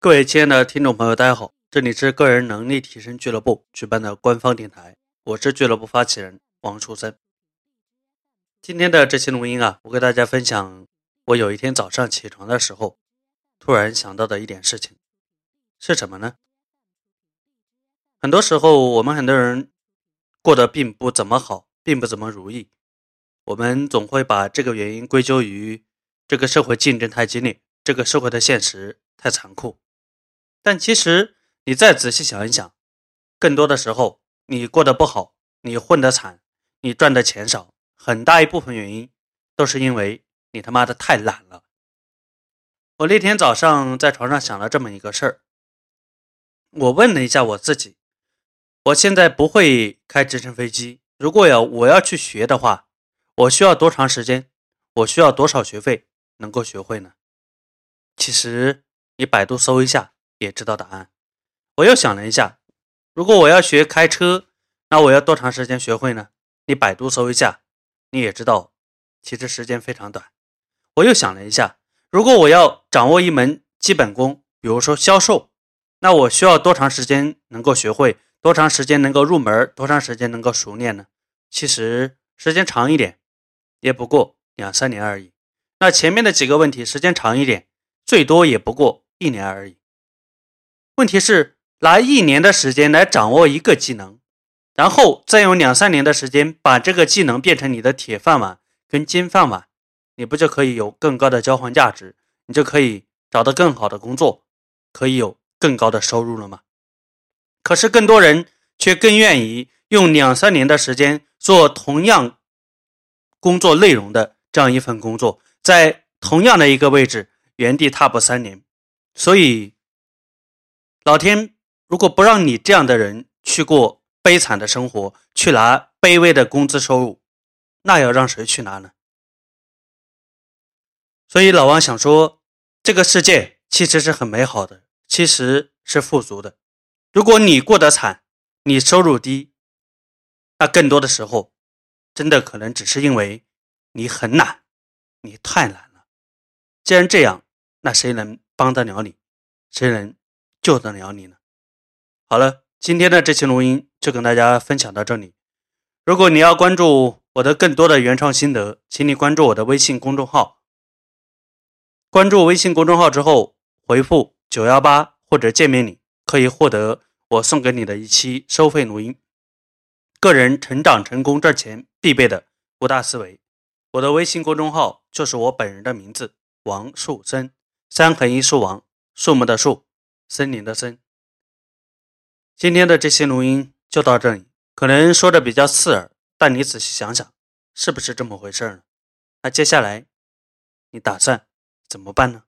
[0.00, 7.18] 各位亲爱的听众朋友，大家好，这里是个人能力提升俱乐部举办的官方电台，我是俱乐部发起人王树森。
[8.62, 10.86] 今天的这期录音啊，我给大家分享
[11.24, 12.96] 我有一天早上起床的时候，
[13.58, 14.96] 突然想到的一点事情
[15.80, 16.36] 是什么呢？
[18.20, 19.72] 很多时候，我们很多人
[20.40, 22.68] 过得并不怎么好，并不怎么如意，
[23.46, 25.84] 我们总会把这个原因归咎于
[26.28, 29.76] 这个社会竞争太激烈，这个社会的现实太残酷。
[30.68, 32.74] 但其实，你再仔细想一想，
[33.38, 36.42] 更多的时候，你过得不好，你混得惨，
[36.82, 39.10] 你赚的钱少，很大一部分原因
[39.56, 41.62] 都是因为你他妈的太懒了。
[42.98, 45.40] 我那天早上在床上想了这么一个事儿，
[46.72, 47.96] 我问了一下我自己，
[48.84, 52.88] 我现在不会开直升飞机，如果要我要去学的话，
[53.36, 54.50] 我需要多长时间？
[54.96, 57.14] 我需要多少学费能够学会呢？
[58.18, 58.84] 其实，
[59.16, 60.12] 你百度搜一下。
[60.38, 61.10] 也知道答案。
[61.76, 62.58] 我又想了一下，
[63.14, 64.46] 如果我要学开车，
[64.90, 66.30] 那我要多长时间学会呢？
[66.66, 67.60] 你百度搜一下，
[68.10, 68.72] 你也知道，
[69.22, 70.26] 其实时间非常短。
[70.96, 71.78] 我又想了一下，
[72.10, 75.50] 如果我要掌握一门基本功，比如说销售，
[76.00, 78.18] 那我需要多长时间能够学会？
[78.40, 79.72] 多长时间能够入门？
[79.74, 81.06] 多长时间能够熟练呢？
[81.50, 83.18] 其实时间长一点，
[83.80, 85.32] 也不过两三年而已。
[85.80, 87.68] 那前面的几个问题，时间长一点，
[88.04, 89.78] 最多也不过一年而已。
[90.98, 94.18] 问题是拿一年的时间来掌握一个技能，
[94.74, 99.68] 然后再用两三年的时间把这个技能变成你的铁饭碗跟金饭碗，
[100.16, 102.16] 你不就可以有更高的交换价值？
[102.46, 104.44] 你就可以找到更好的工作，
[104.92, 106.62] 可以有更高的收入了吗？
[107.62, 112.38] 可是更多人却更愿意用两三年的时间做同样
[113.38, 118.64] 工作内容的这样一份工作，在同样的一个位置原地踏步三年，
[119.14, 119.77] 所以。
[121.08, 121.56] 老天
[121.86, 127.22] 如果不让你这样的人去过悲惨的生活，去拿卑微的工资收入，
[127.80, 128.92] 那要让谁去拿呢？
[131.26, 132.42] 所以老王想说，
[132.82, 136.58] 这个世界其实是很美好的，其实是富足的。
[137.10, 138.22] 如果你过得惨，
[138.64, 139.54] 你收入低，
[140.58, 141.54] 那更多的时候，
[142.12, 143.46] 真的可能只是因为
[143.92, 144.64] 你很懒，
[145.22, 146.04] 你太懒了。
[146.84, 147.46] 既然这样，
[147.80, 149.16] 那谁能帮得了你？
[149.70, 150.14] 谁能？
[150.68, 151.36] 救得了你呢。
[152.28, 155.32] 好了，今天的这期录音就跟大家分享到这里。
[156.04, 160.60] 如果你要关注我的更多的原创心得，请你关注我的微信公众号。
[162.10, 163.56] 关注微信公众号之后，
[163.86, 167.00] 回复九幺八或者见面礼，可以获得
[167.30, 169.16] 我送给你的一期收费录音。
[170.20, 172.44] 个人成长成功赚钱必备的
[172.80, 173.40] 五大思维。
[173.92, 177.54] 我的微信公众号就是我本人的名字王树森，
[177.88, 179.87] 三横一竖王，树木的树。
[180.28, 180.98] 森林的森。
[182.54, 187.32] 今天的这些录音就到这里，可能说的比较刺耳，但你仔细想想，
[187.74, 188.82] 是不是这么回事呢？
[189.42, 190.04] 那接下来
[190.90, 191.46] 你打算
[191.88, 192.44] 怎么办呢？